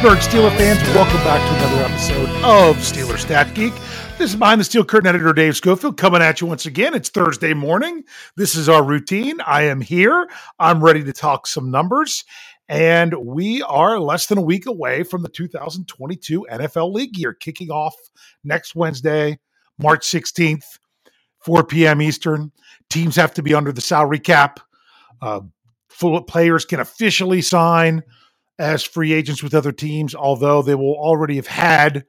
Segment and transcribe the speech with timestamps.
[0.00, 3.74] Pittsburgh Steelers fans, welcome back to another episode of Steeler Stat Geek.
[4.16, 6.94] This is behind the steel curtain editor Dave Schofield coming at you once again.
[6.94, 8.04] It's Thursday morning.
[8.34, 9.42] This is our routine.
[9.42, 10.26] I am here.
[10.58, 12.24] I'm ready to talk some numbers.
[12.66, 17.68] And we are less than a week away from the 2022 NFL League year kicking
[17.68, 17.94] off
[18.42, 19.38] next Wednesday,
[19.78, 20.64] March 16th,
[21.40, 22.00] 4 p.m.
[22.00, 22.52] Eastern.
[22.88, 24.60] Teams have to be under the salary cap.
[25.20, 25.40] Uh,
[25.90, 28.02] full players can officially sign
[28.60, 32.04] as free agents with other teams, although they will already have had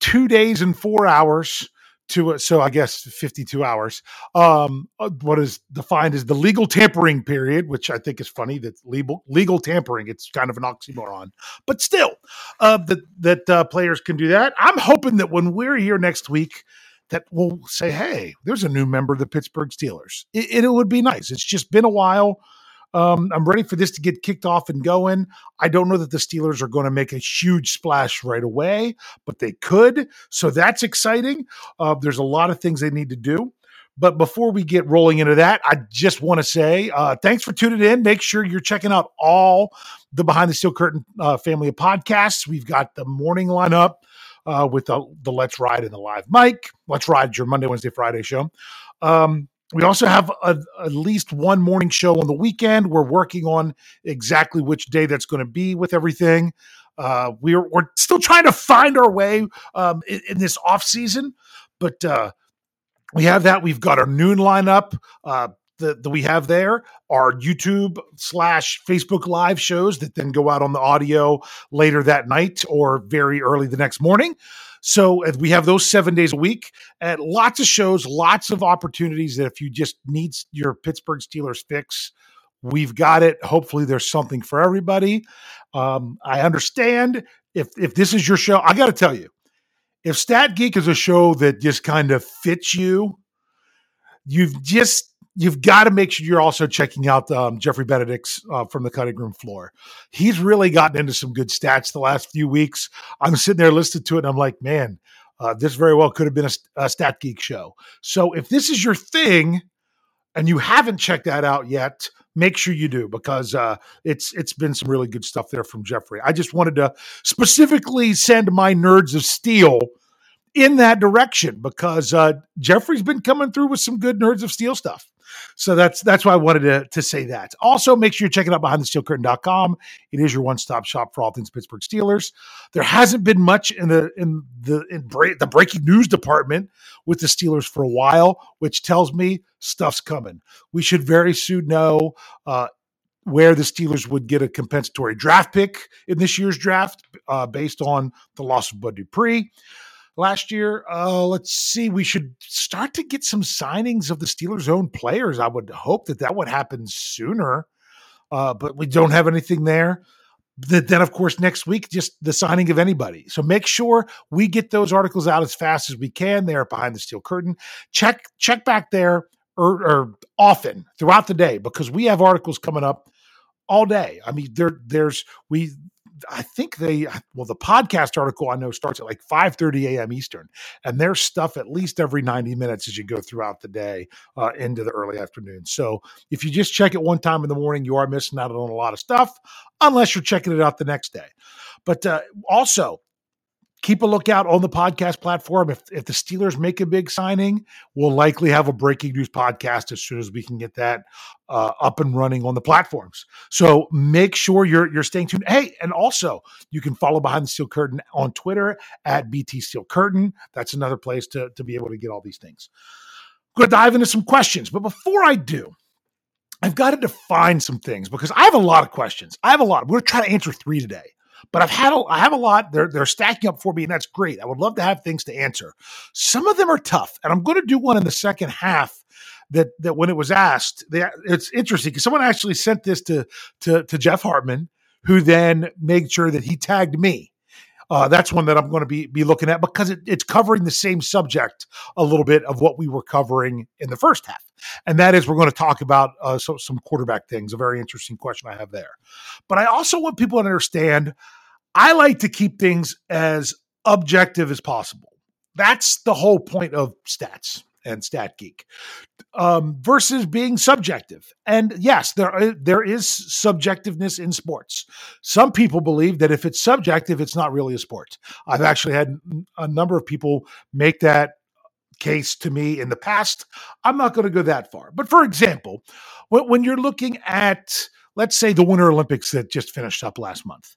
[0.00, 1.68] two days and four hours
[2.08, 4.02] to so I guess 52 hours.
[4.34, 8.58] Um, uh, what is defined as the legal tampering period, which I think is funny
[8.60, 10.08] that legal legal tampering.
[10.08, 11.30] It's kind of an oxymoron,
[11.66, 12.16] but still,
[12.60, 14.54] uh, that that uh, players can do that.
[14.58, 16.64] I'm hoping that when we're here next week,
[17.10, 20.88] that we'll say, "Hey, there's a new member of the Pittsburgh Steelers." It, it would
[20.88, 21.30] be nice.
[21.30, 22.40] It's just been a while.
[22.94, 25.26] Um, I'm ready for this to get kicked off and going.
[25.60, 28.96] I don't know that the Steelers are going to make a huge splash right away,
[29.24, 30.08] but they could.
[30.30, 31.46] So that's exciting.
[31.78, 33.52] Uh, there's a lot of things they need to do.
[33.98, 37.52] But before we get rolling into that, I just want to say uh, thanks for
[37.52, 38.02] tuning in.
[38.02, 39.74] Make sure you're checking out all
[40.12, 42.46] the Behind the Steel Curtain uh, family of podcasts.
[42.46, 43.96] We've got the morning lineup
[44.46, 46.70] uh, with the, the Let's Ride and the Live Mic.
[46.88, 48.50] Let's Ride your Monday, Wednesday, Friday show.
[49.02, 52.90] Um, we also have a, at least one morning show on the weekend.
[52.90, 56.52] We're working on exactly which day that's going to be with everything.
[56.98, 61.34] Uh, we're we're still trying to find our way um, in, in, this off season,
[61.80, 62.32] but uh,
[63.14, 63.62] we have that.
[63.62, 65.48] We've got our noon lineup uh,
[65.78, 66.84] that, that we have there.
[67.08, 72.28] Our YouTube slash Facebook live shows that then go out on the audio later that
[72.28, 74.34] night or very early the next morning.
[74.84, 79.36] So we have those seven days a week at lots of shows, lots of opportunities
[79.36, 82.10] that if you just need your Pittsburgh Steelers fix,
[82.62, 83.42] we've got it.
[83.44, 85.24] Hopefully there's something for everybody.
[85.72, 87.22] Um, I understand
[87.54, 89.28] if if this is your show, I got to tell you,
[90.02, 93.18] if Stat Geek is a show that just kind of fits you,
[94.26, 98.64] you've just you've got to make sure you're also checking out um, Jeffrey Benedict's uh,
[98.66, 99.72] from the cutting room floor.
[100.10, 102.90] He's really gotten into some good stats the last few weeks.
[103.20, 104.98] I'm sitting there listening to it, and I'm like, man,
[105.40, 107.74] uh, this very well could have been a, a Stat Geek show.
[108.00, 109.62] So if this is your thing,
[110.34, 114.52] and you haven't checked that out yet, make sure you do because uh, it's it's
[114.52, 116.20] been some really good stuff there from Jeffrey.
[116.24, 116.94] I just wanted to
[117.24, 119.80] specifically send my nerds of steel
[120.54, 124.74] in that direction because uh, Jeffrey's been coming through with some good nerds of steel
[124.74, 125.06] stuff.
[125.56, 127.52] So that's that's why I wanted to, to say that.
[127.60, 129.76] Also, make sure you check it out behindthesteelcurtain.com.
[130.12, 132.32] It is your one-stop shop for all things Pittsburgh Steelers.
[132.72, 136.70] There hasn't been much in the in the in the breaking news department
[137.06, 140.42] with the Steelers for a while, which tells me stuff's coming.
[140.72, 142.12] We should very soon know
[142.46, 142.68] uh,
[143.24, 147.80] where the Steelers would get a compensatory draft pick in this year's draft uh, based
[147.80, 149.50] on the loss of Bud Dupree
[150.16, 150.84] last year.
[150.90, 151.88] Uh, let's see.
[151.88, 155.38] We should start to get some signings of the Steelers' own players.
[155.38, 157.66] I would hope that that would happen sooner,
[158.30, 160.02] uh, but we don't have anything there.
[160.58, 163.24] Then, of course, next week, just the signing of anybody.
[163.28, 166.44] So make sure we get those articles out as fast as we can.
[166.44, 167.56] There behind the steel curtain.
[167.90, 169.24] Check check back there
[169.56, 173.10] or, or often throughout the day because we have articles coming up
[173.66, 174.20] all day.
[174.26, 175.70] I mean, there there's we
[176.30, 180.12] I think they well the podcast article I know starts at like 5 30 a.m.
[180.12, 180.48] Eastern,
[180.84, 184.50] and there's stuff at least every 90 minutes as you go throughout the day uh,
[184.58, 185.66] into the early afternoon.
[185.66, 186.00] So
[186.30, 188.70] if you just check it one time in the morning, you are missing out on
[188.70, 189.38] a lot of stuff,
[189.80, 191.28] unless you're checking it out the next day.
[191.84, 193.00] But uh, also,
[193.82, 195.68] keep a lookout on the podcast platform.
[195.68, 199.92] If, if the Steelers make a big signing, we'll likely have a breaking news podcast
[199.92, 201.02] as soon as we can get that
[201.48, 203.26] uh, up and running on the platforms.
[203.50, 205.44] So make sure you're you're staying tuned.
[205.46, 209.84] Hey, and also you can follow Behind the Steel Curtain on Twitter at BT Steel
[209.84, 210.32] Curtain.
[210.52, 212.70] That's another place to, to be able to get all these things.
[213.54, 215.72] I'm going to dive into some questions, but before I do,
[216.62, 219.36] I've got to define some things because I have a lot of questions.
[219.42, 219.88] I have a lot.
[219.88, 221.12] We're going to try to answer three today.
[221.52, 222.72] But I've had a, I have a lot.
[222.72, 224.40] They're they're stacking up for me, and that's great.
[224.40, 225.74] I would love to have things to answer.
[226.12, 228.98] Some of them are tough, and I'm going to do one in the second half.
[229.50, 233.26] That that when it was asked, they, it's interesting because someone actually sent this to
[233.62, 234.68] to to Jeff Hartman,
[235.04, 237.31] who then made sure that he tagged me.
[237.92, 240.64] Uh, that's one that I'm going to be be looking at because it, it's covering
[240.64, 244.42] the same subject a little bit of what we were covering in the first half,
[244.86, 247.52] and that is we're going to talk about uh, so, some quarterback things.
[247.52, 248.92] A very interesting question I have there,
[249.46, 251.12] but I also want people to understand.
[251.74, 253.54] I like to keep things as
[253.84, 255.10] objective as possible.
[255.54, 258.64] That's the whole point of stats and Stat Geek
[259.34, 261.32] um, versus being subjective.
[261.46, 264.86] And yes, there there is subjectiveness in sports.
[265.22, 268.18] Some people believe that if it's subjective, it's not really a sport.
[268.46, 269.18] I've actually had
[269.58, 271.32] a number of people make that
[271.98, 273.46] case to me in the past.
[273.84, 274.90] I'm not going to go that far.
[274.92, 275.84] But for example,
[276.30, 280.44] when, when you're looking at, let's say, the Winter Olympics that just finished up last
[280.44, 280.76] month,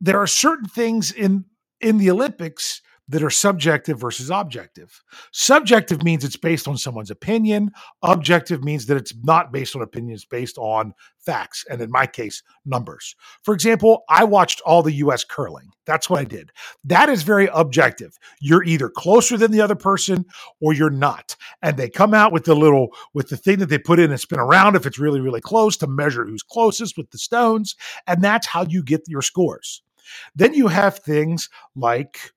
[0.00, 1.44] there are certain things in
[1.80, 5.02] in the Olympics that are subjective versus objective.
[5.32, 7.70] Subjective means it's based on someone's opinion.
[8.02, 11.64] Objective means that it's not based on opinions, based on facts.
[11.70, 13.14] And in my case, numbers.
[13.42, 15.70] For example, I watched all the US curling.
[15.86, 16.50] That's what I did.
[16.84, 18.18] That is very objective.
[18.40, 20.26] You're either closer than the other person
[20.60, 21.34] or you're not.
[21.62, 24.20] And they come out with the little, with the thing that they put in and
[24.20, 27.74] spin around if it's really, really close to measure who's closest with the stones.
[28.06, 29.82] And that's how you get your scores.
[30.34, 32.32] Then you have things like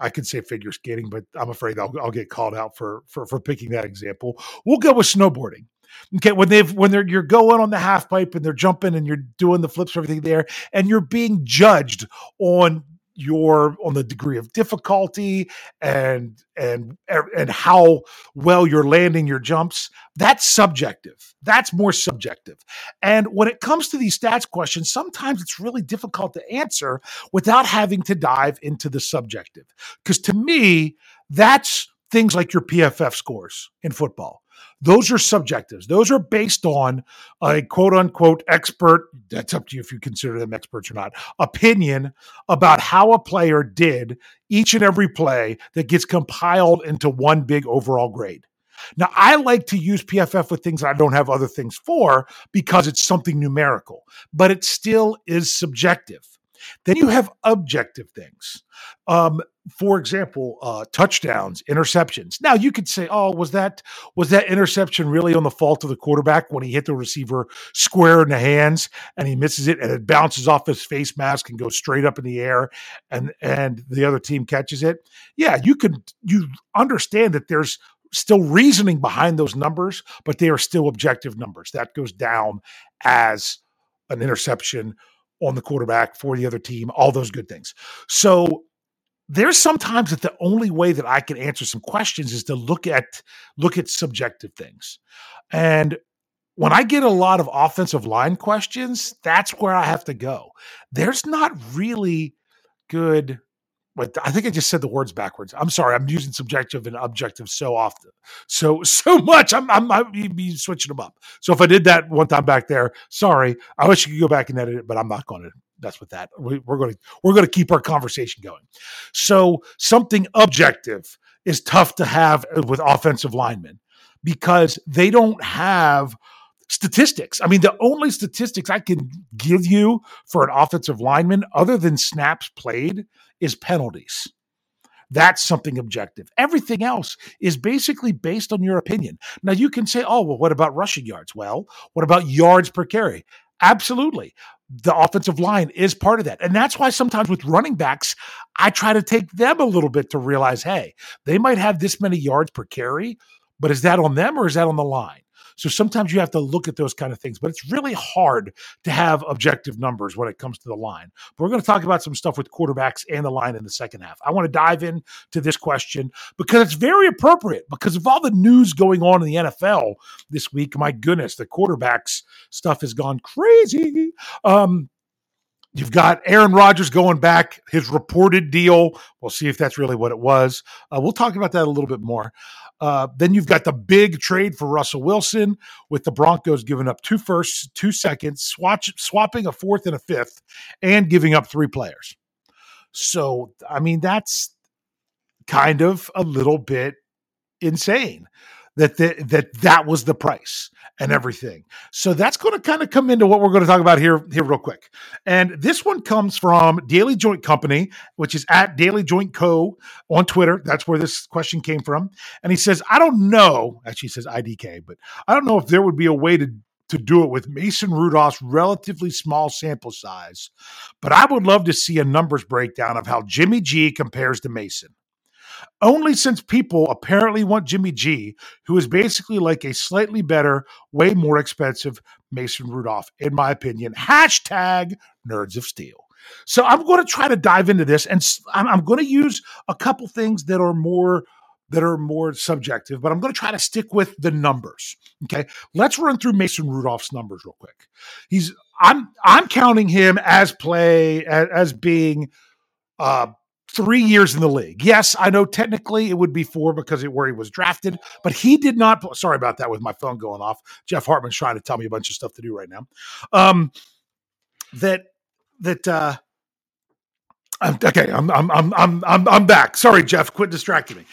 [0.00, 3.26] I could say figure skating, but I'm afraid I'll, I'll get called out for, for
[3.26, 4.40] for picking that example.
[4.64, 5.66] We'll go with snowboarding.
[6.16, 9.06] Okay, when they've when they're you're going on the half pipe and they're jumping and
[9.06, 12.06] you're doing the flips, and everything there, and you're being judged
[12.38, 12.84] on
[13.16, 18.02] your on the degree of difficulty and and and how
[18.34, 21.34] well you're landing your jumps that's subjective.
[21.42, 22.56] That's more subjective.
[23.02, 27.00] And when it comes to these stats questions sometimes it's really difficult to answer
[27.32, 29.66] without having to dive into the subjective.
[30.04, 30.96] Because to me
[31.30, 34.42] that's things like your pff scores in football
[34.80, 35.86] those are subjectives.
[35.86, 37.02] Those are based on
[37.42, 41.12] a quote unquote expert, that's up to you if you consider them experts or not,
[41.38, 42.12] opinion
[42.48, 44.18] about how a player did
[44.48, 48.44] each and every play that gets compiled into one big overall grade.
[48.96, 52.86] Now, I like to use PFF with things I don't have other things for because
[52.86, 56.26] it's something numerical, but it still is subjective.
[56.84, 58.62] Then you have objective things.
[59.06, 62.40] Um, for example, uh, touchdowns, interceptions.
[62.40, 63.82] Now you could say, "Oh, was that
[64.14, 67.48] was that interception really on the fault of the quarterback when he hit the receiver
[67.74, 71.50] square in the hands and he misses it and it bounces off his face mask
[71.50, 72.70] and goes straight up in the air
[73.10, 77.78] and and the other team catches it?" Yeah, you could you understand that there's
[78.12, 81.70] still reasoning behind those numbers, but they are still objective numbers.
[81.72, 82.60] That goes down
[83.04, 83.58] as
[84.10, 84.94] an interception
[85.42, 87.74] on the quarterback for the other team, all those good things.
[88.08, 88.64] So
[89.28, 92.86] there's sometimes that the only way that I can answer some questions is to look
[92.86, 93.22] at
[93.56, 94.98] look at subjective things.
[95.52, 95.98] And
[96.54, 100.50] when I get a lot of offensive line questions, that's where I have to go.
[100.92, 102.34] There's not really
[102.88, 103.40] good
[103.96, 105.54] but I think I just said the words backwards.
[105.56, 105.94] I'm sorry.
[105.94, 108.10] I'm using subjective and objective so often,
[108.46, 109.54] so so much.
[109.54, 111.18] I'm I'm I be switching them up.
[111.40, 113.56] So if I did that one time back there, sorry.
[113.78, 115.50] I wish you could go back and edit it, but I'm not going to.
[115.78, 116.30] That's with that.
[116.38, 118.62] We, we're going to we're going to keep our conversation going.
[119.12, 123.78] So something objective is tough to have uh, with offensive linemen
[124.24, 126.16] because they don't have
[126.68, 127.40] statistics.
[127.40, 131.96] I mean, the only statistics I can give you for an offensive lineman, other than
[131.96, 133.06] snaps played,
[133.40, 134.26] is penalties.
[135.10, 136.28] That's something objective.
[136.36, 139.18] Everything else is basically based on your opinion.
[139.42, 141.34] Now, you can say, oh, well, what about rushing yards?
[141.34, 143.24] Well, what about yards per carry?
[143.60, 144.34] Absolutely.
[144.68, 146.42] The offensive line is part of that.
[146.42, 148.16] And that's why sometimes with running backs,
[148.56, 150.94] I try to take them a little bit to realize, hey,
[151.24, 153.18] they might have this many yards per carry,
[153.60, 155.20] but is that on them or is that on the line?
[155.56, 158.52] So sometimes you have to look at those kind of things, but it's really hard
[158.84, 161.10] to have objective numbers when it comes to the line.
[161.36, 163.70] But we're going to talk about some stuff with quarterbacks and the line in the
[163.70, 164.18] second half.
[164.24, 168.30] I want to dive into this question because it's very appropriate because of all the
[168.30, 169.94] news going on in the NFL
[170.30, 170.76] this week.
[170.78, 174.12] My goodness, the quarterbacks stuff has gone crazy.
[174.44, 174.90] Um,
[175.76, 178.98] You've got Aaron Rodgers going back, his reported deal.
[179.20, 180.62] We'll see if that's really what it was.
[180.90, 182.32] Uh, we'll talk about that a little bit more.
[182.80, 185.56] Uh, then you've got the big trade for Russell Wilson
[185.88, 189.98] with the Broncos giving up two firsts, two seconds, swatch, swapping a fourth and a
[189.98, 190.42] fifth,
[190.82, 192.16] and giving up three players.
[192.92, 194.54] So, I mean, that's
[195.46, 196.96] kind of a little bit
[197.60, 198.26] insane
[198.76, 201.64] that the, that that was the price and everything.
[201.92, 204.24] So that's going to kind of come into what we're going to talk about here
[204.32, 204.90] here real quick.
[205.24, 209.76] And this one comes from Daily Joint Company, which is at Daily Joint Co
[210.08, 210.62] on Twitter.
[210.64, 212.10] That's where this question came from.
[212.42, 215.82] And he says, "I don't know." Actually, says IDK, but I don't know if there
[215.82, 216.48] would be a way to
[216.88, 220.50] to do it with Mason Rudolph's relatively small sample size,
[221.02, 224.48] but I would love to see a numbers breakdown of how Jimmy G compares to
[224.48, 224.94] Mason
[225.82, 228.36] only since people apparently want Jimmy G,
[228.66, 232.00] who is basically like a slightly better, way more expensive
[232.32, 233.94] Mason Rudolph, in my opinion.
[233.94, 234.94] Hashtag
[235.28, 236.06] Nerds of Steel.
[236.44, 239.74] So I'm going to try to dive into this, and I'm, going to use a
[239.74, 241.24] couple things that are more
[241.70, 244.96] that are more subjective, but I'm going to try to stick with the numbers.
[245.24, 247.88] Okay, let's run through Mason Rudolph's numbers real quick.
[248.28, 252.30] He's I'm I'm counting him as play as, as being
[252.98, 253.28] uh
[253.70, 254.82] three years in the league.
[254.84, 258.32] Yes, I know technically it would be four because it where he was drafted, but
[258.32, 259.16] he did not.
[259.16, 260.60] Sorry about that with my phone going off.
[260.86, 262.86] Jeff Hartman's trying to tell me a bunch of stuff to do right now.
[263.32, 263.72] Um,
[264.74, 265.02] that
[265.60, 266.16] that uh,
[267.62, 269.76] okay, I'm I'm I'm I'm I'm I'm back.
[269.76, 271.04] Sorry, Jeff, quit distracting me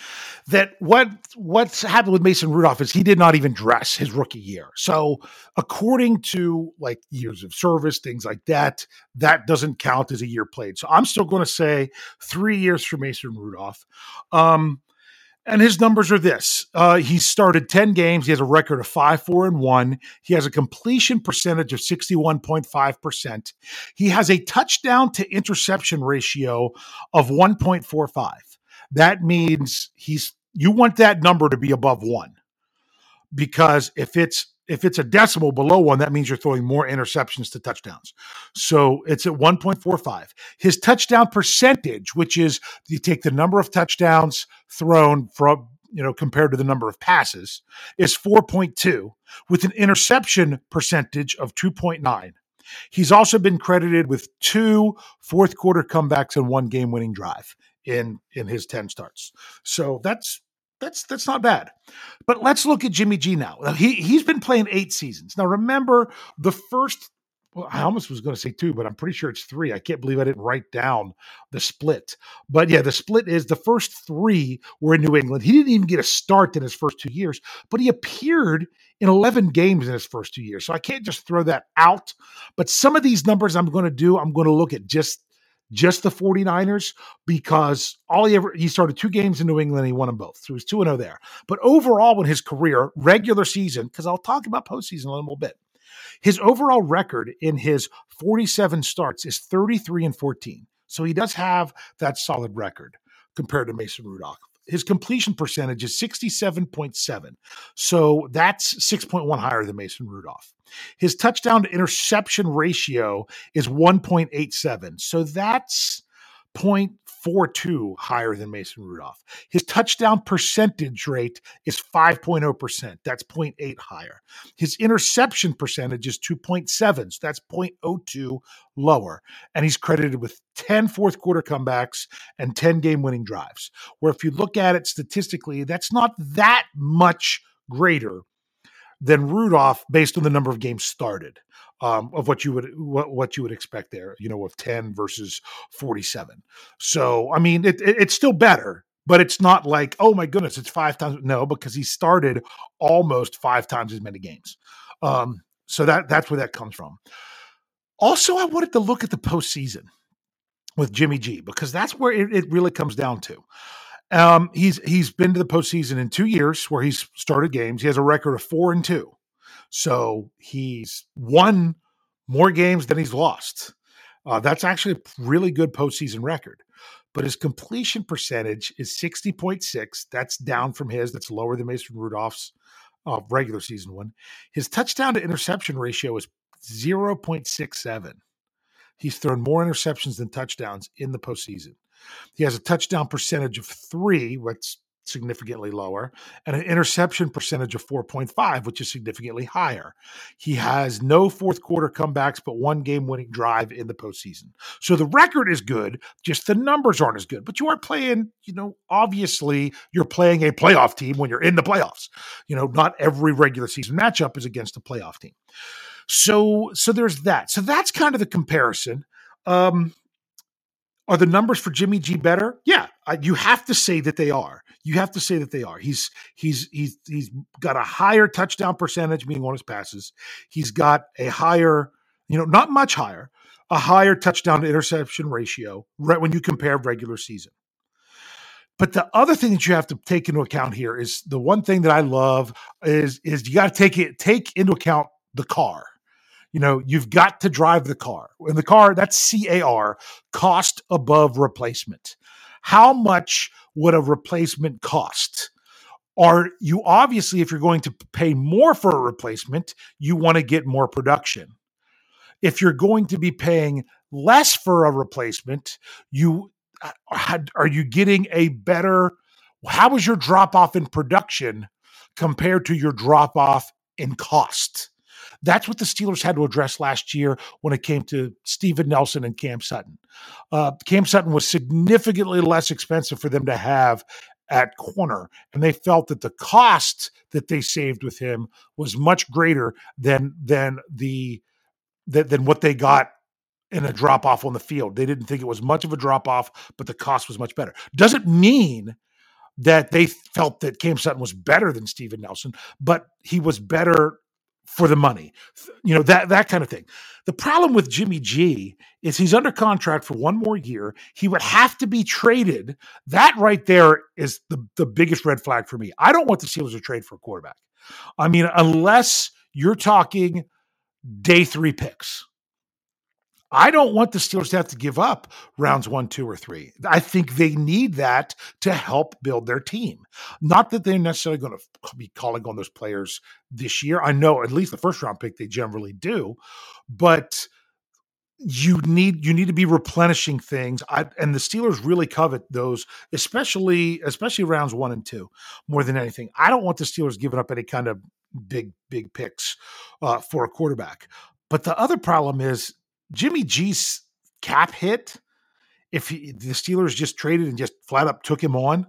[0.47, 4.39] that what what's happened with Mason Rudolph is he did not even dress his rookie
[4.39, 4.67] year.
[4.75, 5.17] So
[5.57, 8.85] according to like years of service, things like that,
[9.15, 10.77] that doesn't count as a year played.
[10.77, 11.89] So I'm still going to say
[12.21, 13.85] three years for Mason Rudolph.
[14.31, 14.81] Um,
[15.45, 16.67] and his numbers are this.
[16.73, 18.25] Uh, he started 10 games.
[18.25, 20.00] He has a record of 5 4 and 1.
[20.21, 23.53] He has a completion percentage of 61.5%.
[23.95, 26.71] He has a touchdown to interception ratio
[27.13, 28.31] of 1.45
[28.93, 32.35] that means he's you want that number to be above one
[33.33, 37.51] because if it's if it's a decimal below one, that means you're throwing more interceptions
[37.51, 38.13] to touchdowns.
[38.55, 40.29] So it's at 1.45.
[40.57, 46.13] His touchdown percentage, which is you take the number of touchdowns thrown from, you know,
[46.13, 47.62] compared to the number of passes,
[47.97, 49.09] is 4.2
[49.50, 52.31] with an interception percentage of 2.9.
[52.89, 57.53] He's also been credited with two fourth quarter comebacks and one game winning drive
[57.85, 59.31] in in his 10 starts.
[59.63, 60.41] So that's
[60.79, 61.71] that's that's not bad.
[62.25, 63.57] But let's look at Jimmy G now.
[63.75, 65.37] He he's been playing 8 seasons.
[65.37, 67.09] Now remember the first
[67.55, 69.73] well, I almost was going to say two, but I'm pretty sure it's three.
[69.73, 71.13] I can't believe I didn't write down
[71.51, 72.17] the split.
[72.49, 75.43] But yeah, the split is the first three were in New England.
[75.43, 78.65] He didn't even get a start in his first two years, but he appeared
[78.99, 80.65] in 11 games in his first two years.
[80.65, 82.13] So I can't just throw that out.
[82.55, 85.23] But some of these numbers I'm going to do, I'm going to look at just
[85.72, 86.93] just the 49ers
[87.25, 90.38] because all he ever he started two games in New England he won them both.
[90.38, 91.20] So he was 2 0 there.
[91.48, 95.58] But overall in his career, regular season, because I'll talk about postseason a little bit,
[96.22, 97.89] his overall record in his
[98.20, 100.67] 47 starts is 33 and 14.
[100.88, 102.98] So he does have that solid record
[103.36, 107.36] compared to Mason Rudolph his completion percentage is 67.7.
[107.75, 110.53] So that's 6.1 higher than Mason Rudolph.
[110.98, 115.00] His touchdown to interception ratio is 1.87.
[115.00, 116.03] So that's
[117.25, 119.23] 0.42 higher than Mason Rudolph.
[119.49, 122.97] His touchdown percentage rate is 5.0%.
[123.03, 124.21] That's 0.8 higher.
[124.57, 126.69] His interception percentage is 2.7.
[126.69, 128.39] So that's 0.02
[128.75, 129.21] lower.
[129.55, 133.71] And he's credited with 10 fourth quarter comebacks and 10 game winning drives.
[133.99, 138.21] Where if you look at it statistically, that's not that much greater
[139.03, 141.39] than Rudolph based on the number of games started
[141.81, 144.93] um, of what you would what, what you would expect there, you know, of 10
[144.93, 145.41] versus
[145.72, 146.41] 47.
[146.79, 150.57] So, I mean, it, it, it's still better, but it's not like, oh my goodness,
[150.57, 151.19] it's five times.
[151.22, 152.41] No, because he started
[152.79, 154.57] almost five times as many games.
[155.01, 156.98] Um, so that that's where that comes from.
[158.00, 159.83] Also, I wanted to look at the postseason
[160.77, 163.43] with Jimmy G because that's where it, it really comes down to.
[164.12, 167.81] Um, he's he's been to the postseason in two years where he's started games.
[167.81, 169.12] He has a record of four and two.
[169.69, 171.75] So he's won
[172.27, 173.74] more games than he's lost.
[174.25, 176.62] Uh, that's actually a really good postseason record.
[177.13, 180.05] But his completion percentage is 60.6.
[180.12, 181.12] That's down from his.
[181.12, 182.53] That's lower than Mason Rudolph's
[183.05, 184.13] uh, regular season one.
[184.51, 186.27] His touchdown to interception ratio is
[186.63, 188.13] 0.67.
[188.98, 191.75] He's thrown more interceptions than touchdowns in the postseason.
[192.33, 196.12] He has a touchdown percentage of three, which is significantly lower,
[196.45, 199.93] and an interception percentage of 4.5, which is significantly higher.
[200.38, 204.51] He has no fourth quarter comebacks, but one game winning drive in the postseason.
[204.79, 207.45] So the record is good, just the numbers aren't as good.
[207.45, 211.55] But you are playing, you know, obviously you're playing a playoff team when you're in
[211.55, 212.10] the playoffs.
[212.48, 215.33] You know, not every regular season matchup is against a playoff team.
[216.07, 217.50] So so there's that.
[217.50, 219.05] So that's kind of the comparison.
[219.45, 219.93] Um,
[221.07, 222.60] are the numbers for Jimmy G better?
[222.65, 222.88] Yeah,
[223.22, 224.62] you have to say that they are.
[224.83, 225.77] You have to say that they are.
[225.77, 230.13] He's he's he's he's got a higher touchdown percentage, meaning on his passes.
[230.50, 231.91] He's got a higher,
[232.29, 233.31] you know, not much higher,
[233.69, 237.51] a higher touchdown to interception ratio right when you compare regular season.
[238.79, 241.62] But the other thing that you have to take into account here is the one
[241.63, 245.43] thing that I love is is you got to take it take into account the
[245.45, 245.86] car
[246.53, 248.29] you know, you've got to drive the car.
[248.39, 249.98] And the car, that's CAR,
[250.31, 252.15] cost above replacement.
[252.62, 255.51] How much would a replacement cost?
[256.17, 260.43] Are you obviously, if you're going to pay more for a replacement, you want to
[260.43, 261.50] get more production.
[262.41, 265.79] If you're going to be paying less for a replacement,
[266.12, 269.13] you uh, are you getting a better
[269.67, 271.67] how was your drop off in production
[272.17, 274.89] compared to your drop off in cost?
[275.43, 279.23] That's what the Steelers had to address last year when it came to Steven Nelson
[279.23, 279.97] and Cam Sutton.
[280.51, 284.03] Uh, Cam Sutton was significantly less expensive for them to have
[284.50, 288.47] at corner, and they felt that the cost that they saved with him
[288.77, 291.41] was much greater than than the
[292.07, 293.09] than, than what they got
[293.71, 294.95] in a drop off on the field.
[294.95, 297.55] They didn't think it was much of a drop off, but the cost was much
[297.55, 297.73] better.
[297.95, 298.95] Doesn't mean
[299.57, 304.19] that they felt that Cam Sutton was better than Steven Nelson, but he was better
[304.65, 305.34] for the money.
[305.84, 306.86] You know, that that kind of thing.
[307.25, 310.93] The problem with Jimmy G is he's under contract for one more year.
[311.13, 312.75] He would have to be traded.
[313.08, 315.91] That right there is the, the biggest red flag for me.
[315.98, 317.58] I don't want the Steelers to trade for a quarterback.
[318.17, 320.46] I mean, unless you're talking
[321.22, 322.25] day three picks.
[323.53, 326.74] I don't want the Steelers to have to give up rounds one, two, or three.
[326.86, 330.00] I think they need that to help build their team.
[330.41, 334.01] Not that they're necessarily going to be calling on those players this year.
[334.01, 336.36] I know at least the first round pick they generally do,
[336.89, 337.48] but
[338.39, 342.86] you need you need to be replenishing things I, and the steelers really covet those
[343.13, 345.29] especially especially rounds one and two
[345.67, 348.01] more than anything i don't want the steelers giving up any kind of
[348.48, 349.55] big big picks
[350.01, 351.07] uh, for a quarterback
[351.50, 352.74] but the other problem is
[353.13, 354.01] Jimmy G's
[354.41, 355.15] cap hit,
[355.91, 358.88] if he, the Steelers just traded and just flat up took him on,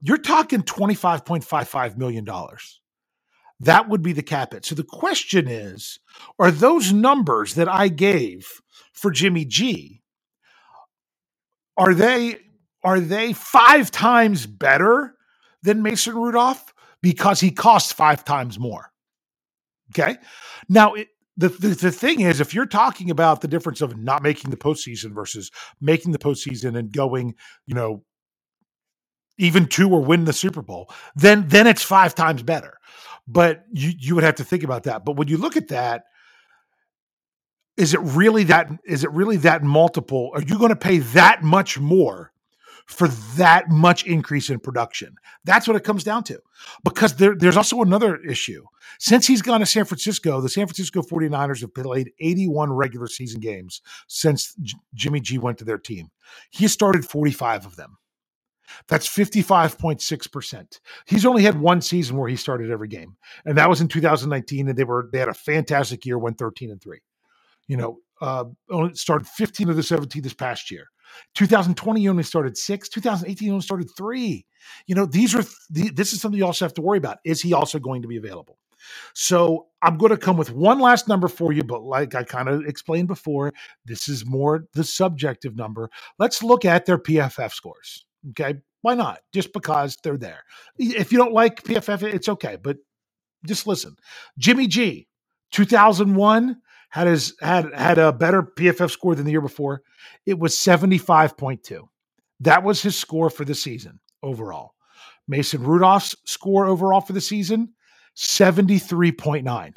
[0.00, 2.26] you're talking $25.55 million.
[3.60, 4.64] That would be the cap hit.
[4.64, 5.98] So the question is
[6.38, 8.48] are those numbers that I gave
[8.92, 10.02] for Jimmy G,
[11.76, 12.38] are they
[12.82, 15.14] are they five times better
[15.62, 16.72] than Mason Rudolph
[17.02, 18.92] because he costs five times more?
[19.92, 20.16] Okay.
[20.68, 24.22] Now, it, the, the, the thing is, if you're talking about the difference of not
[24.22, 25.50] making the postseason versus
[25.80, 27.34] making the postseason and going,
[27.66, 28.02] you know,
[29.38, 32.78] even two or win the Super Bowl, then then it's five times better.
[33.28, 35.04] But you you would have to think about that.
[35.04, 36.04] But when you look at that,
[37.76, 40.30] is it really that is it really that multiple?
[40.34, 42.32] Are you going to pay that much more
[42.86, 45.16] for that much increase in production.
[45.44, 46.40] That's what it comes down to.
[46.84, 48.64] Because there, there's also another issue.
[48.98, 53.40] Since he's gone to San Francisco, the San Francisco 49ers have played 81 regular season
[53.40, 56.10] games since J- Jimmy G went to their team.
[56.50, 57.98] He started 45 of them.
[58.88, 60.80] That's 55.6%.
[61.06, 63.16] He's only had one season where he started every game.
[63.44, 66.70] And that was in 2019 and they were they had a fantastic year, went 13
[66.70, 67.00] and 3.
[67.68, 70.88] You know, uh only started 15 of the 17 this past year.
[71.34, 72.88] 2020 you only started six.
[72.88, 74.46] 2018 you only started three.
[74.86, 77.18] You know, these are th- this is something you also have to worry about.
[77.24, 78.58] Is he also going to be available?
[79.14, 82.48] So I'm going to come with one last number for you, but like I kind
[82.48, 83.52] of explained before,
[83.84, 85.90] this is more the subjective number.
[86.18, 88.04] Let's look at their PFF scores.
[88.30, 88.54] Okay.
[88.82, 89.20] Why not?
[89.32, 90.44] Just because they're there.
[90.78, 92.76] If you don't like PFF, it's okay, but
[93.44, 93.96] just listen.
[94.38, 95.08] Jimmy G,
[95.50, 96.56] 2001,
[96.96, 99.82] had his had had a better PFF score than the year before.
[100.24, 101.82] It was 75.2.
[102.40, 104.72] That was his score for the season overall.
[105.28, 107.74] Mason Rudolph's score overall for the season
[108.16, 109.74] 73.9.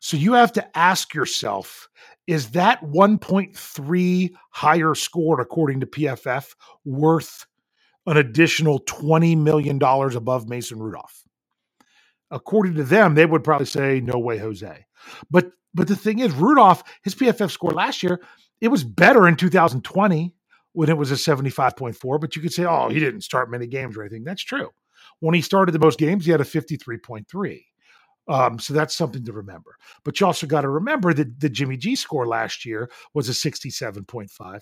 [0.00, 1.88] So you have to ask yourself
[2.26, 7.46] is that 1.3 higher score according to PFF worth
[8.06, 11.22] an additional $20 million above Mason Rudolph?
[12.32, 14.86] According to them, they would probably say, no way, Jose.
[15.30, 18.20] But but the thing is, Rudolph, his PFF score last year,
[18.60, 20.34] it was better in 2020
[20.72, 22.20] when it was a 75.4.
[22.20, 24.24] But you could say, oh, he didn't start many games or anything.
[24.24, 24.68] That's true.
[25.20, 27.60] When he started the most games, he had a 53.3.
[28.28, 29.76] Um, so that's something to remember.
[30.04, 33.32] But you also got to remember that the Jimmy G score last year was a
[33.32, 34.60] 67.5.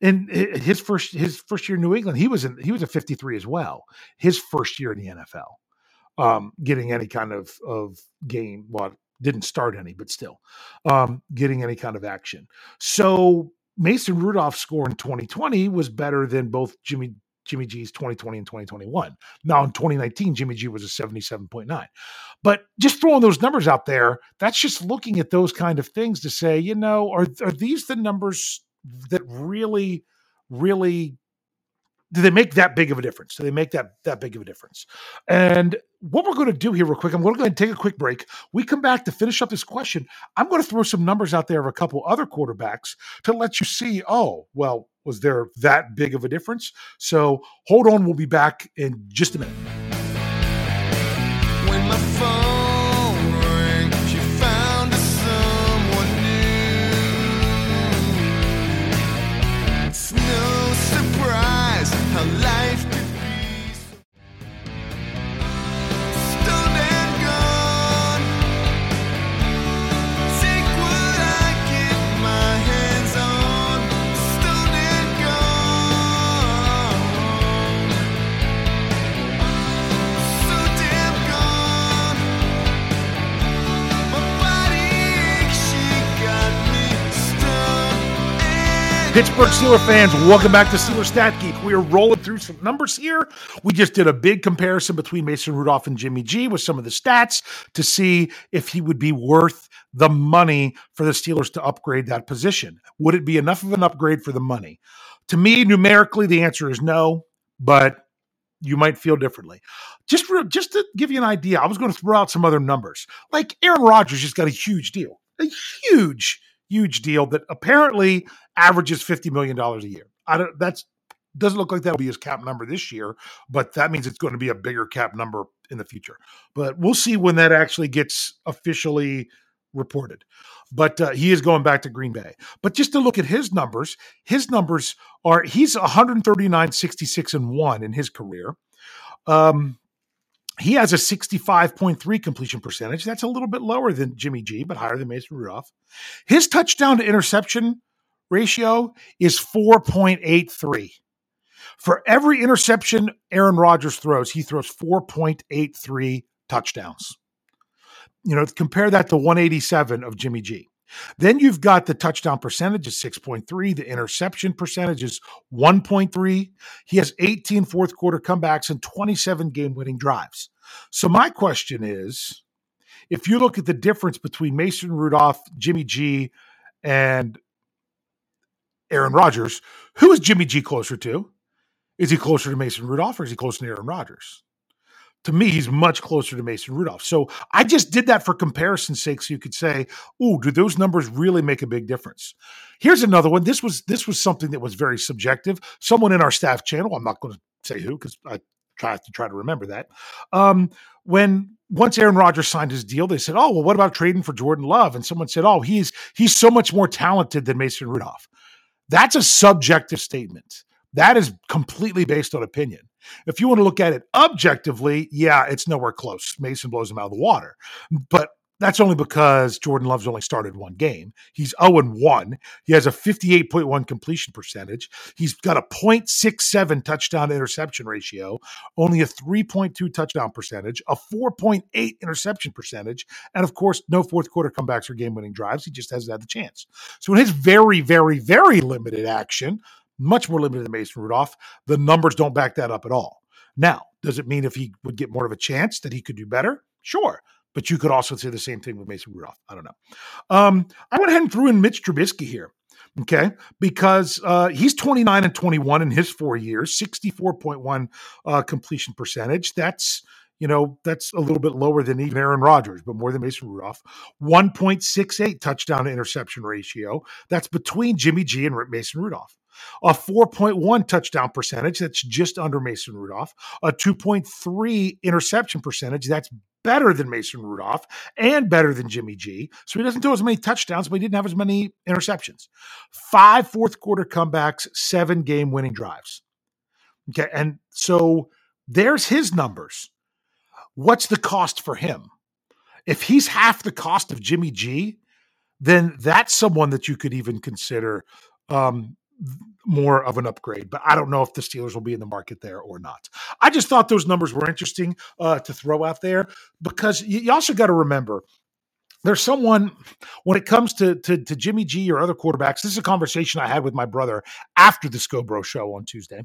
[0.00, 2.86] And his first his first year in New England, he was in he was a
[2.86, 3.84] 53 as well.
[4.16, 5.54] His first year in the NFL.
[6.18, 10.40] Um, getting any kind of of game, well, didn't start any, but still
[10.90, 12.46] um, getting any kind of action.
[12.78, 18.46] So Mason Rudolph's score in 2020 was better than both Jimmy Jimmy G's 2020 and
[18.46, 19.16] 2021.
[19.42, 21.86] Now in 2019, Jimmy G was a 77.9.
[22.42, 26.20] But just throwing those numbers out there, that's just looking at those kind of things
[26.20, 28.62] to say, you know, are are these the numbers
[29.10, 30.04] that really,
[30.50, 31.16] really
[32.12, 33.34] do they make that big of a difference?
[33.36, 34.86] Do they make that that big of a difference?
[35.28, 37.56] And what we're going to do here, real quick, I'm going to go ahead and
[37.56, 38.26] take a quick break.
[38.52, 40.06] We come back to finish up this question.
[40.36, 43.60] I'm going to throw some numbers out there of a couple other quarterbacks to let
[43.60, 44.02] you see.
[44.08, 46.72] Oh, well, was there that big of a difference?
[46.98, 49.54] So hold on, we'll be back in just a minute.
[89.18, 91.60] Pittsburgh Steelers fans, welcome back to Steelers Stat Geek.
[91.64, 93.28] We are rolling through some numbers here.
[93.64, 96.84] We just did a big comparison between Mason Rudolph and Jimmy G with some of
[96.84, 97.42] the stats
[97.74, 102.28] to see if he would be worth the money for the Steelers to upgrade that
[102.28, 102.78] position.
[103.00, 104.78] Would it be enough of an upgrade for the money?
[105.30, 107.24] To me, numerically, the answer is no,
[107.58, 108.06] but
[108.60, 109.60] you might feel differently.
[110.06, 112.44] Just for, just to give you an idea, I was going to throw out some
[112.44, 113.08] other numbers.
[113.32, 115.46] Like Aaron Rodgers just got a huge deal, a
[115.90, 118.26] huge huge deal that apparently
[118.56, 120.06] averages $50 million a year.
[120.26, 120.84] I don't, that's,
[121.36, 123.16] doesn't look like that'll be his cap number this year,
[123.48, 126.16] but that means it's going to be a bigger cap number in the future.
[126.54, 129.28] But we'll see when that actually gets officially
[129.74, 130.24] reported.
[130.72, 132.34] But uh, he is going back to Green Bay.
[132.62, 137.82] But just to look at his numbers, his numbers are he's 139, 66, and 1
[137.82, 138.56] in his career.
[139.26, 139.78] Um,
[140.60, 143.04] he has a 65.3 completion percentage.
[143.04, 145.70] That's a little bit lower than Jimmy G, but higher than Mason Rudolph.
[146.26, 147.80] His touchdown to interception
[148.30, 150.90] ratio is 4.83.
[151.78, 157.16] For every interception Aaron Rodgers throws, he throws 4.83 touchdowns.
[158.24, 160.68] You know, compare that to 187 of Jimmy G.
[161.18, 163.76] Then you've got the touchdown percentage is 6.3.
[163.76, 165.20] The interception percentage is
[165.52, 166.50] 1.3.
[166.86, 170.50] He has 18 fourth quarter comebacks and 27 game winning drives.
[170.90, 172.42] So, my question is
[173.10, 176.30] if you look at the difference between Mason Rudolph, Jimmy G,
[176.82, 177.38] and
[178.90, 179.60] Aaron Rodgers,
[179.96, 181.30] who is Jimmy G closer to?
[181.98, 184.44] Is he closer to Mason Rudolph or is he closer to Aaron Rodgers?
[185.24, 187.02] To me, he's much closer to Mason Rudolph.
[187.02, 189.86] So I just did that for comparison's sake, so you could say,
[190.20, 192.34] "Oh, do those numbers really make a big difference?"
[192.78, 193.44] Here's another one.
[193.44, 195.58] This was this was something that was very subjective.
[195.80, 198.40] Someone in our staff channel, I'm not going to say who because I
[198.78, 199.88] try to try to remember that.
[200.32, 200.70] Um,
[201.04, 204.32] when once Aaron Rodgers signed his deal, they said, "Oh, well, what about trading for
[204.32, 208.28] Jordan Love?" And someone said, "Oh, he's he's so much more talented than Mason Rudolph."
[208.88, 210.64] That's a subjective statement.
[210.94, 212.80] That is completely based on opinion.
[213.26, 216.34] If you want to look at it objectively, yeah, it's nowhere close.
[216.38, 217.56] Mason blows him out of the water.
[218.10, 221.12] But that's only because Jordan Love's only started one game.
[221.32, 222.38] He's 0 1.
[222.64, 224.90] He has a 58.1 completion percentage.
[225.16, 228.38] He's got a 0.67 touchdown interception ratio,
[228.76, 234.50] only a 3.2 touchdown percentage, a 4.8 interception percentage, and of course, no fourth quarter
[234.50, 235.64] comebacks or game winning drives.
[235.64, 236.66] He just hasn't had the chance.
[236.98, 239.60] So, in his very, very, very limited action,
[239.98, 241.36] much more limited than Mason Rudolph.
[241.66, 243.22] The numbers don't back that up at all.
[243.56, 246.16] Now, does it mean if he would get more of a chance that he could
[246.16, 246.62] do better?
[246.82, 247.20] Sure.
[247.54, 249.38] But you could also say the same thing with Mason Rudolph.
[249.48, 249.76] I don't know.
[250.30, 252.52] Um, I went ahead and threw in Mitch Trubisky here.
[253.00, 257.88] Okay, because uh, he's 29 and 21 in his four years, 64.1
[258.24, 259.54] uh, completion percentage.
[259.54, 260.02] That's
[260.38, 263.48] you know, that's a little bit lower than even Aaron Rodgers, but more than Mason
[263.48, 263.82] Rudolph.
[264.22, 267.02] 1.68 touchdown to interception ratio.
[267.28, 269.36] That's between Jimmy G and Mason Rudolph
[269.82, 271.78] a 4.1 touchdown percentage.
[271.78, 276.06] That's just under Mason Rudolph, a 2.3 interception percentage.
[276.06, 276.30] That's
[276.64, 279.50] better than Mason Rudolph and better than Jimmy G.
[279.66, 282.48] So he doesn't throw as many touchdowns, but he didn't have as many interceptions.
[282.90, 286.22] Five fourth quarter comebacks, seven game winning drives.
[287.10, 287.28] Okay.
[287.32, 288.28] And so
[288.66, 289.90] there's his numbers.
[290.74, 292.10] What's the cost for him?
[292.86, 294.98] If he's half the cost of Jimmy G,
[295.60, 298.04] then that's someone that you could even consider
[298.48, 298.96] um,
[299.66, 300.70] more of an upgrade.
[300.70, 303.08] But I don't know if the Steelers will be in the market there or not.
[303.40, 306.28] I just thought those numbers were interesting uh, to throw out there
[306.62, 308.22] because you, you also got to remember
[309.04, 309.70] there's someone
[310.24, 312.62] when it comes to, to, to Jimmy G or other quarterbacks.
[312.62, 314.22] This is a conversation I had with my brother
[314.56, 316.24] after the Scobro show on Tuesday,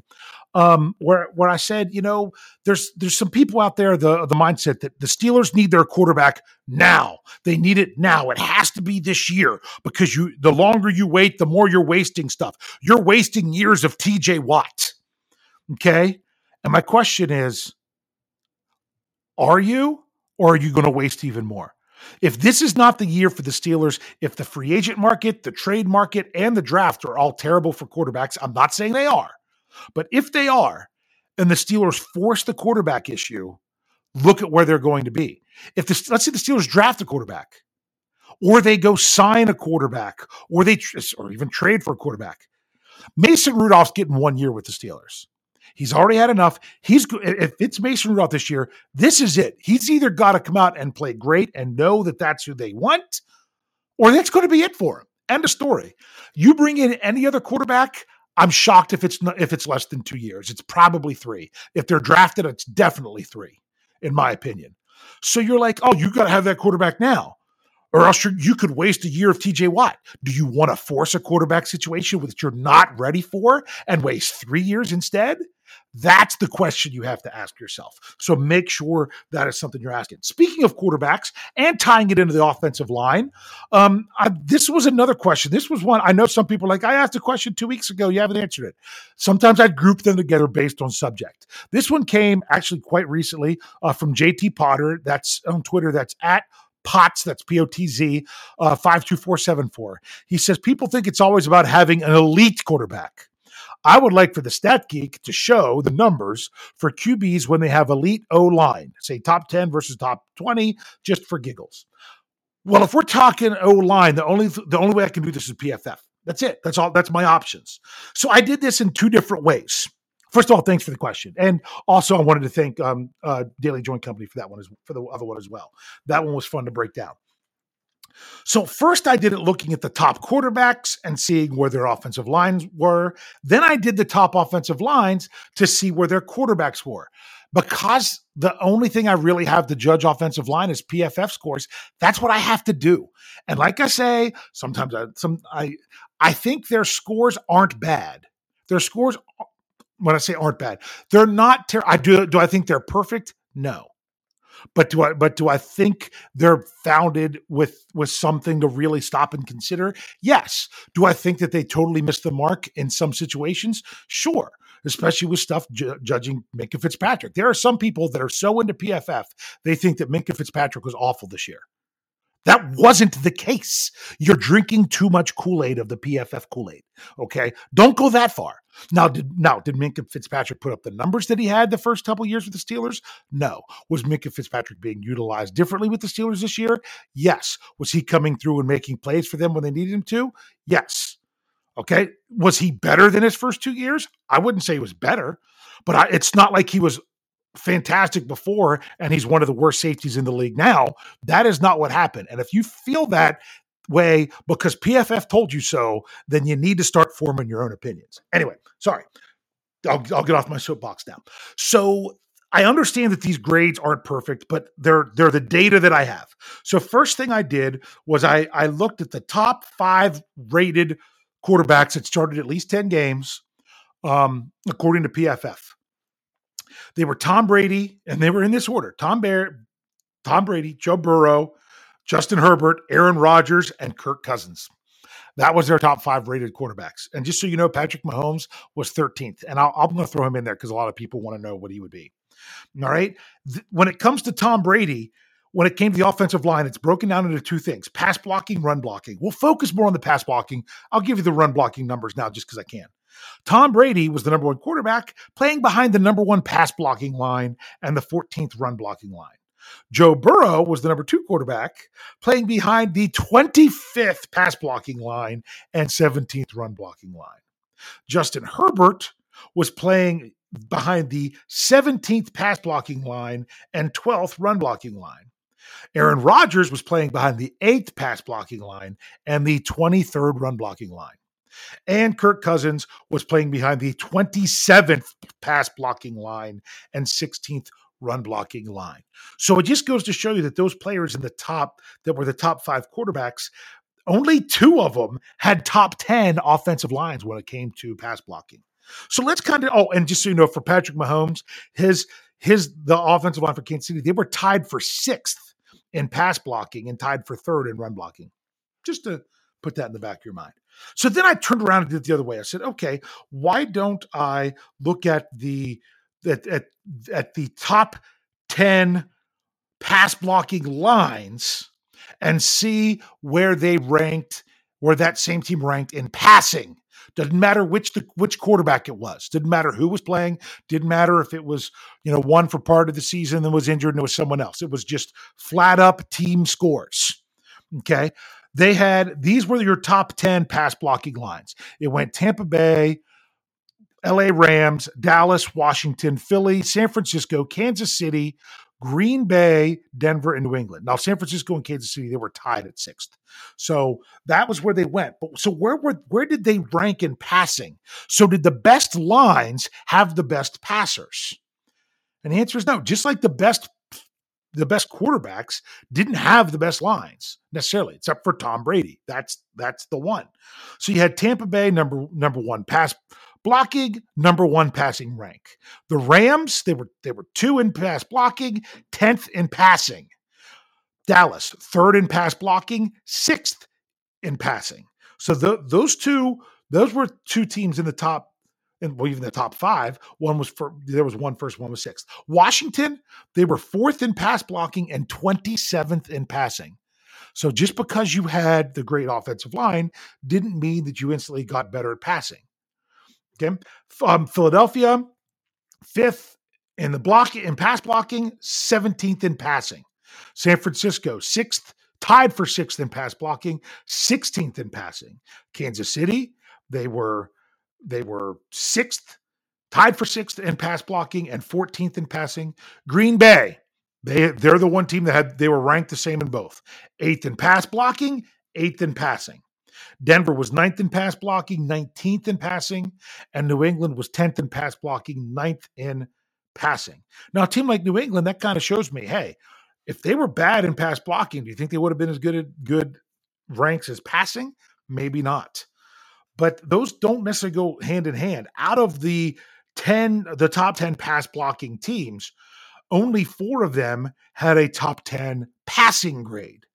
[0.54, 2.32] um, where where I said, you know,
[2.64, 6.42] there's there's some people out there the the mindset that the Steelers need their quarterback
[6.66, 7.18] now.
[7.44, 8.30] They need it now.
[8.30, 11.86] It has to be this year because you the longer you wait, the more you're
[11.86, 12.56] wasting stuff.
[12.82, 14.40] You're wasting years of T.J.
[14.40, 14.92] Watt.
[15.72, 16.20] Okay,
[16.64, 17.72] and my question is,
[19.38, 20.04] are you,
[20.38, 21.73] or are you going to waste even more?
[22.20, 25.52] If this is not the year for the Steelers, if the free agent market, the
[25.52, 29.30] trade market, and the draft are all terrible for quarterbacks, I'm not saying they are,
[29.94, 30.88] but if they are,
[31.38, 33.56] and the Steelers force the quarterback issue,
[34.14, 35.42] look at where they're going to be.
[35.76, 37.62] If the, let's say the Steelers draft a quarterback,
[38.40, 40.78] or they go sign a quarterback, or they
[41.18, 42.40] or even trade for a quarterback.
[43.16, 45.26] Mason Rudolph's getting one year with the Steelers.
[45.74, 46.58] He's already had enough.
[46.82, 49.56] He's if it's Mason Rudolph this year, this is it.
[49.60, 52.72] He's either got to come out and play great and know that that's who they
[52.72, 53.20] want,
[53.98, 55.06] or that's going to be it for him.
[55.28, 55.94] End of story.
[56.34, 58.06] You bring in any other quarterback,
[58.36, 60.50] I'm shocked if it's if it's less than two years.
[60.50, 61.50] It's probably three.
[61.74, 63.60] If they're drafted, it's definitely three,
[64.02, 64.76] in my opinion.
[65.22, 67.36] So you're like, oh, you got to have that quarterback now.
[67.92, 69.98] or else you could waste a year of TJ Watt.
[70.24, 74.34] Do you want to force a quarterback situation which you're not ready for and waste
[74.34, 75.38] three years instead?
[75.94, 78.16] That's the question you have to ask yourself.
[78.18, 80.18] So make sure that is something you're asking.
[80.22, 83.30] Speaking of quarterbacks and tying it into the offensive line,
[83.72, 85.50] um, I, this was another question.
[85.50, 86.84] This was one I know some people like.
[86.84, 88.08] I asked a question two weeks ago.
[88.08, 88.76] You haven't answered it.
[89.16, 91.46] Sometimes I group them together based on subject.
[91.70, 95.00] This one came actually quite recently uh, from JT Potter.
[95.04, 95.92] That's on Twitter.
[95.92, 96.44] That's at
[96.84, 98.26] Potz, that's P O T Z,
[98.58, 100.00] uh, 52474.
[100.26, 103.28] He says, People think it's always about having an elite quarterback.
[103.84, 107.68] I would like for the Stat Geek to show the numbers for QBs when they
[107.68, 111.86] have elite O line, say top 10 versus top 20, just for giggles.
[112.64, 115.48] Well, if we're talking O line, the only the only way I can do this
[115.48, 115.98] is PFF.
[116.24, 116.60] That's it.
[116.64, 116.90] That's all.
[116.90, 117.78] That's my options.
[118.14, 119.86] So I did this in two different ways.
[120.32, 123.44] First of all, thanks for the question, and also I wanted to thank um, uh,
[123.60, 125.70] Daily Joint Company for that one as for the other one as well.
[126.06, 127.12] That one was fun to break down.
[128.44, 132.28] So first I did it looking at the top quarterbacks and seeing where their offensive
[132.28, 133.14] lines were.
[133.42, 137.08] Then I did the top offensive lines to see where their quarterbacks were.
[137.52, 141.68] Because the only thing I really have to judge offensive line is PFF scores,
[142.00, 143.08] that's what I have to do.
[143.46, 145.76] And like I say, sometimes I some I
[146.18, 148.26] I think their scores aren't bad.
[148.68, 149.16] Their scores
[149.98, 150.80] when I say aren't bad,
[151.12, 153.34] they're not ter- I do do I think they're perfect?
[153.54, 153.86] No.
[154.74, 159.34] But do I but do I think they're founded with with something to really stop
[159.34, 159.94] and consider?
[160.22, 160.68] Yes.
[160.94, 163.82] Do I think that they totally missed the mark in some situations?
[164.08, 164.52] Sure.
[164.86, 167.34] Especially with stuff ju- judging Minkah Fitzpatrick.
[167.34, 169.24] There are some people that are so into PFF,
[169.64, 171.60] they think that Minkah Fitzpatrick was awful this year.
[172.44, 173.90] That wasn't the case.
[174.18, 176.82] You're drinking too much Kool Aid of the PFF Kool Aid.
[177.18, 178.56] Okay, don't go that far.
[178.92, 182.04] Now, did now did Minkah Fitzpatrick put up the numbers that he had the first
[182.04, 183.00] couple years with the Steelers?
[183.30, 183.62] No.
[183.88, 186.80] Was Minkah Fitzpatrick being utilized differently with the Steelers this year?
[187.14, 187.56] Yes.
[187.78, 190.32] Was he coming through and making plays for them when they needed him to?
[190.66, 191.16] Yes.
[191.78, 192.08] Okay.
[192.30, 194.08] Was he better than his first two years?
[194.28, 195.38] I wouldn't say he was better,
[195.86, 197.00] but I, it's not like he was
[197.56, 200.94] fantastic before and he's one of the worst safeties in the league now.
[201.22, 202.28] That is not what happened.
[202.30, 203.40] And if you feel that
[203.88, 208.20] way because PFF told you so, then you need to start forming your own opinions.
[208.32, 209.04] Anyway, sorry.
[209.86, 211.22] I'll, I'll get off my soapbox now.
[211.56, 212.16] So
[212.52, 216.28] I understand that these grades aren't perfect, but they're they're the data that I have.
[216.62, 220.98] So first thing I did was I I looked at the top five rated
[221.44, 223.42] quarterbacks that started at least 10 games,
[224.02, 225.73] um, according to PFF.
[226.96, 229.66] They were Tom Brady, and they were in this order: Tom Bear,
[230.24, 231.54] Tom Brady, Joe Burrow,
[232.06, 234.68] Justin Herbert, Aaron Rodgers, and Kirk Cousins.
[235.38, 237.08] That was their top five rated quarterbacks.
[237.14, 239.44] And just so you know, Patrick Mahomes was 13th.
[239.48, 241.36] And i am going to throw him in there because a lot of people want
[241.38, 242.12] to know what he would be.
[242.82, 243.16] All right.
[243.70, 245.12] When it comes to Tom Brady,
[245.52, 248.62] when it came to the offensive line, it's broken down into two things pass blocking,
[248.62, 249.18] run blocking.
[249.20, 250.64] We'll focus more on the pass blocking.
[250.92, 252.86] I'll give you the run blocking numbers now just because I can.
[253.44, 257.56] Tom Brady was the number one quarterback, playing behind the number one pass blocking line
[257.82, 259.36] and the 14th run blocking line.
[259.92, 261.88] Joe Burrow was the number two quarterback,
[262.22, 267.40] playing behind the 25th pass blocking line and 17th run blocking line.
[268.08, 269.12] Justin Herbert
[269.54, 270.32] was playing
[270.68, 275.30] behind the 17th pass blocking line and 12th run blocking line.
[275.94, 278.96] Aaron Rodgers was playing behind the 8th pass blocking line
[279.26, 281.16] and the 23rd run blocking line.
[281.86, 285.06] And Kirk Cousins was playing behind the 27th
[285.40, 286.62] pass blocking line
[286.92, 287.68] and 16th
[288.00, 289.02] run blocking line.
[289.38, 292.24] So it just goes to show you that those players in the top that were
[292.24, 293.50] the top five quarterbacks,
[294.06, 298.62] only two of them had top 10 offensive lines when it came to pass blocking.
[299.08, 302.06] So let's kind of oh, and just so you know, for Patrick Mahomes, his
[302.38, 305.54] his the offensive line for Kansas City, they were tied for sixth
[305.94, 308.30] in pass blocking and tied for third in run blocking.
[308.84, 309.22] Just to
[309.62, 310.52] put that in the back of your mind.
[310.96, 312.38] So then I turned around and did it the other way.
[312.38, 315.80] I said, okay, why don't I look at the
[316.26, 316.66] at, at,
[317.12, 317.96] at the top
[318.48, 319.08] 10
[319.80, 321.70] pass blocking lines
[322.20, 324.44] and see where they ranked,
[324.80, 326.76] where that same team ranked in passing.
[327.16, 329.28] Doesn't matter which the which quarterback it was.
[329.28, 330.38] Didn't matter who was playing.
[330.68, 331.70] Didn't matter if it was
[332.02, 334.40] you know one for part of the season and was injured and it was someone
[334.40, 334.62] else.
[334.62, 337.22] It was just flat up team scores.
[337.78, 338.10] Okay,
[338.54, 341.54] they had these were your top 10 pass blocking lines.
[341.80, 343.00] It went Tampa Bay,
[344.04, 348.36] LA Rams, Dallas, Washington, Philly, San Francisco, Kansas City,
[348.80, 350.84] Green Bay, Denver, and New England.
[350.84, 353.16] Now, San Francisco and Kansas City, they were tied at sixth.
[353.56, 355.14] So that was where they went.
[355.20, 357.78] But so where were where did they rank in passing?
[358.08, 361.38] So did the best lines have the best passers?
[362.22, 362.80] And the answer is no.
[362.80, 363.68] Just like the best
[364.54, 365.60] the best quarterbacks
[365.92, 369.00] didn't have the best lines necessarily, except for Tom Brady.
[369.06, 370.26] That's that's the one.
[370.78, 372.94] So you had Tampa Bay number number one pass
[373.42, 375.42] blocking, number one passing rank.
[375.88, 378.62] The Rams they were they were two in pass blocking,
[378.92, 380.08] tenth in passing.
[381.06, 383.66] Dallas third in pass blocking, sixth
[384.22, 384.86] in passing.
[385.18, 386.38] So the, those two
[386.70, 388.33] those were two teams in the top
[388.80, 389.98] and well, even the top five.
[390.18, 392.06] One was for there was one first, one was sixth.
[392.28, 393.00] Washington,
[393.34, 396.76] they were fourth in pass blocking and 27th in passing.
[397.34, 399.90] So just because you had the great offensive line
[400.26, 402.42] didn't mean that you instantly got better at passing.
[403.42, 403.56] Okay.
[404.04, 405.04] Um, Philadelphia,
[405.84, 406.36] fifth
[406.78, 409.82] in the block in pass blocking, 17th in passing.
[410.34, 415.18] San Francisco, sixth, tied for sixth in pass blocking, 16th in passing.
[415.52, 416.34] Kansas City,
[416.70, 417.30] they were
[417.84, 419.18] they were sixth,
[419.70, 422.54] tied for sixth in pass blocking and 14th in passing.
[422.88, 423.58] Green Bay,
[424.02, 426.62] they they're the one team that had they were ranked the same in both.
[427.00, 429.40] Eighth in pass blocking, eighth in passing.
[430.02, 432.92] Denver was ninth in pass blocking, 19th in passing,
[433.32, 436.06] and New England was 10th in pass blocking, ninth in
[436.54, 437.02] passing.
[437.32, 439.36] Now, a team like New England, that kind of shows me, hey,
[439.86, 442.18] if they were bad in pass blocking, do you think they would have been as
[442.18, 442.96] good at good
[443.48, 444.54] ranks as passing?
[444.88, 445.66] Maybe not
[446.36, 448.48] but those don't necessarily go hand in hand.
[448.58, 449.38] Out of the
[449.76, 452.32] 10, the top 10 pass blocking teams,
[452.90, 456.66] only four of them had a top 10 passing grade.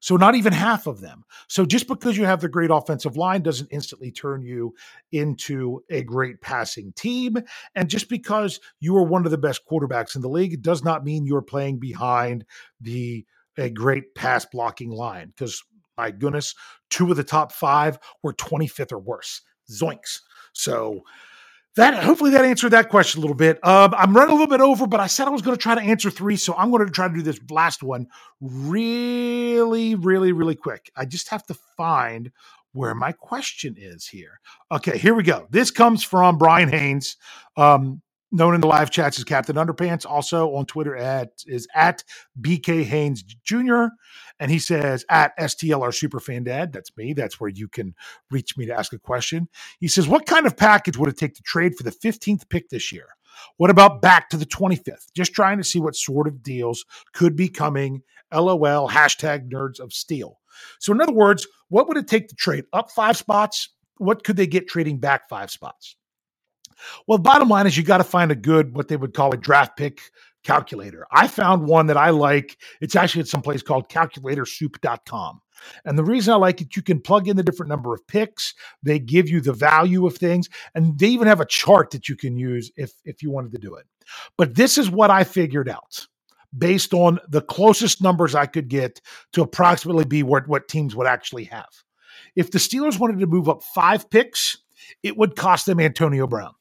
[0.00, 1.24] So not even half of them.
[1.48, 4.74] So just because you have the great offensive line doesn't instantly turn you
[5.10, 7.38] into a great passing team.
[7.74, 11.04] And just because you are one of the best quarterbacks in the league does not
[11.04, 12.44] mean you're playing behind
[12.80, 13.26] the
[13.58, 15.64] a great pass blocking line because
[15.96, 16.54] my goodness,
[16.90, 19.42] two of the top five were 25th or worse.
[19.70, 20.20] Zoinks.
[20.52, 21.02] So
[21.76, 23.64] that hopefully that answered that question a little bit.
[23.66, 25.74] Um, I'm running a little bit over, but I said I was going to try
[25.74, 28.06] to answer three, so I'm going to try to do this last one
[28.40, 30.90] really, really, really quick.
[30.96, 32.32] I just have to find
[32.72, 34.40] where my question is here.
[34.72, 35.46] Okay, here we go.
[35.50, 37.16] This comes from Brian Haynes.
[37.56, 38.00] Um,
[38.32, 40.04] known in the live chats as Captain Underpants.
[40.04, 42.04] Also on Twitter at is at
[42.40, 43.86] BK Haynes Jr.
[44.38, 46.72] And he says at STLR Superfan Dad.
[46.72, 47.12] That's me.
[47.12, 47.94] That's where you can
[48.30, 49.48] reach me to ask a question.
[49.80, 52.68] He says, What kind of package would it take to trade for the 15th pick
[52.68, 53.08] this year?
[53.56, 55.12] What about back to the 25th?
[55.14, 58.02] Just trying to see what sort of deals could be coming.
[58.32, 60.40] LOL, hashtag nerds of steel.
[60.80, 63.68] So, in other words, what would it take to trade up five spots?
[63.98, 65.96] What could they get trading back five spots?
[67.06, 69.36] Well, bottom line is you got to find a good, what they would call a
[69.36, 70.00] draft pick
[70.44, 71.06] calculator.
[71.10, 72.56] I found one that I like.
[72.80, 75.40] It's actually at some place called calculatorsoup.com.
[75.84, 78.54] And the reason I like it, you can plug in the different number of picks.
[78.82, 82.16] They give you the value of things, and they even have a chart that you
[82.16, 83.86] can use if if you wanted to do it.
[84.36, 86.06] But this is what I figured out
[86.56, 89.00] based on the closest numbers I could get
[89.32, 91.68] to approximately be what, what teams would actually have.
[92.34, 94.58] If the Steelers wanted to move up five picks,
[95.02, 96.54] it would cost them Antonio Brown.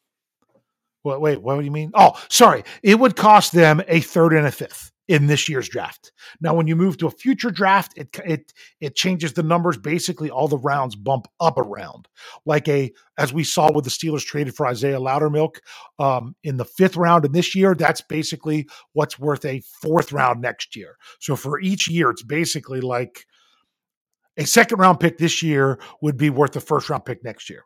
[1.06, 1.92] Wait, what do you mean?
[1.94, 2.64] Oh, sorry.
[2.82, 6.12] It would cost them a third and a fifth in this year's draft.
[6.42, 9.78] Now, when you move to a future draft, it it it changes the numbers.
[9.78, 12.08] Basically, all the rounds bump up a round,
[12.46, 15.58] like a as we saw with the Steelers traded for Isaiahh Loudermilk
[16.00, 17.76] um, in the fifth round in this year.
[17.76, 20.98] That's basically what's worth a fourth round next year.
[21.20, 23.26] So for each year, it's basically like
[24.38, 27.64] a second round pick this year would be worth a first round pick next year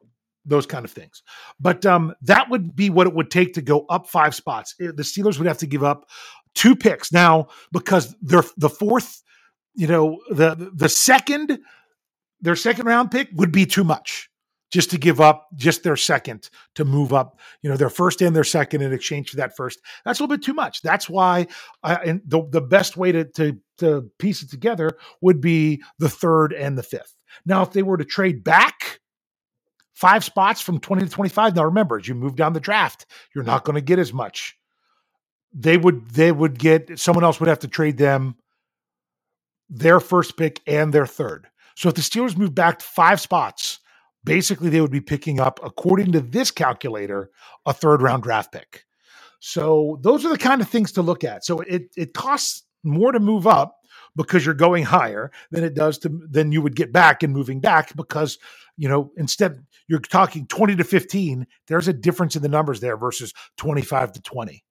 [0.49, 1.23] those kind of things.
[1.59, 4.75] But um, that would be what it would take to go up five spots.
[4.79, 6.09] Eh, the Steelers would have to give up
[6.55, 9.21] two picks now because they're the fourth.
[9.75, 11.59] You know, the the second
[12.41, 14.29] their second round pick would be too much
[14.71, 17.39] just to give up just their second to move up.
[17.61, 19.79] You know, their first and their second in exchange for that first.
[20.05, 20.81] That's a little bit too much.
[20.81, 21.47] That's why,
[21.83, 26.53] and the the best way to to to piece it together would be the third
[26.53, 27.15] and the fifth.
[27.45, 28.98] Now, if they were to trade back
[29.99, 31.55] five spots from 20 to 25.
[31.55, 34.57] Now remember, as you move down the draft, you're not going to get as much.
[35.53, 38.35] They would they would get someone else would have to trade them
[39.69, 41.47] their first pick and their third.
[41.75, 43.79] So if the Steelers move back five spots,
[44.23, 47.29] basically they would be picking up, according to this calculator,
[47.65, 48.85] a third round draft pick.
[49.39, 51.43] So those are the kind of things to look at.
[51.43, 53.78] So it it costs more to move up
[54.19, 57.59] because you're going higher than it does to than you would get back in moving
[57.61, 58.37] back because
[58.77, 62.97] you know instead you're talking 20 to 15 there's a difference in the numbers there
[62.97, 64.63] versus 25 to 20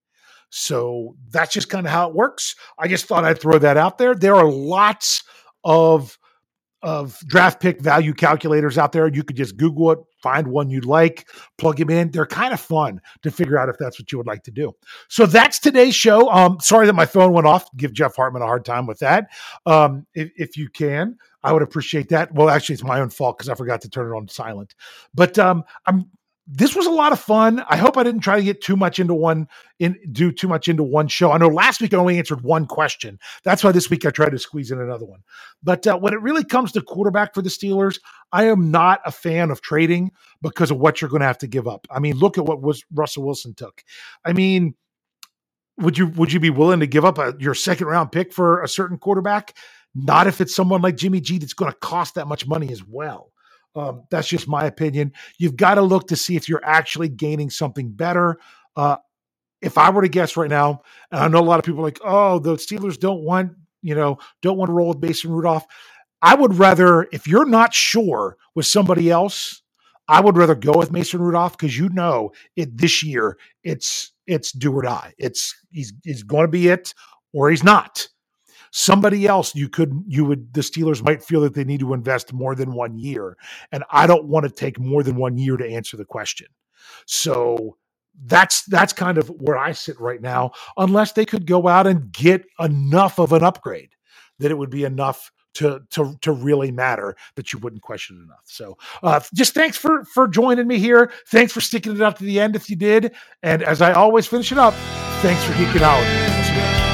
[0.51, 2.55] so that's just kind of how it works.
[2.79, 4.15] I just thought i'd throw that out there.
[4.15, 5.23] There are lots
[5.65, 6.19] of
[6.83, 9.09] of draft pick value calculators out there.
[9.09, 12.11] You could just Google it, find one you'd like, plug them in.
[12.11, 14.73] They're kind of fun to figure out if that's what you would like to do.
[15.09, 16.31] So that's today's show.
[16.31, 17.69] Um, sorry that my phone went off.
[17.77, 19.29] Give Jeff Hartman a hard time with that.
[19.67, 22.33] Um, if, if you can, I would appreciate that.
[22.35, 24.75] Well, actually, it's my own fault because I forgot to turn it on silent.
[25.15, 26.11] But um, I'm
[26.51, 27.63] this was a lot of fun.
[27.69, 30.67] I hope I didn't try to get too much into one in do too much
[30.67, 31.31] into one show.
[31.31, 33.19] I know last week I only answered one question.
[33.45, 35.21] That's why this week I tried to squeeze in another one.
[35.63, 38.01] But uh, when it really comes to quarterback for the Steelers,
[38.33, 41.47] I am not a fan of trading because of what you're going to have to
[41.47, 41.87] give up.
[41.91, 43.85] I mean, look at what was Russell Wilson took.
[44.25, 44.75] I mean,
[45.77, 48.63] would you would you be willing to give up a, your second round pick for
[48.63, 49.55] a certain quarterback?
[49.95, 52.83] Not if it's someone like Jimmy G that's going to cost that much money as
[52.87, 53.33] well.
[53.77, 55.13] Um, that's just my opinion.
[55.39, 58.39] You've got to look to see if you're actually gaining something better.
[58.77, 58.97] Uh,
[59.63, 61.85] if I were to guess right now, and I know a lot of people are
[61.85, 63.53] like, oh, the Steelers don't want,
[63.83, 65.67] you know, don't want to roll with Mason Rudolph.
[66.23, 69.63] I would rather, if you're not sure with somebody else,
[70.09, 73.39] I would rather go with Mason Rudolph because you know it this year.
[73.63, 75.15] It's it's do or die.
[75.19, 76.95] It's he's he's going to be it
[77.33, 78.09] or he's not
[78.71, 82.33] somebody else you could you would the Steelers might feel that they need to invest
[82.33, 83.37] more than one year
[83.73, 86.49] and I don't want to take more than one year to answer the question.
[87.07, 87.77] So
[88.25, 92.13] that's that's kind of where I sit right now unless they could go out and
[92.13, 93.91] get enough of an upgrade
[94.39, 98.45] that it would be enough to to to really matter that you wouldn't question enough.
[98.45, 101.13] So uh, just thanks for for joining me here.
[101.29, 103.15] Thanks for sticking it out to the end if you did.
[103.43, 104.75] And as I always finish it up,
[105.21, 106.88] thanks for geeking out.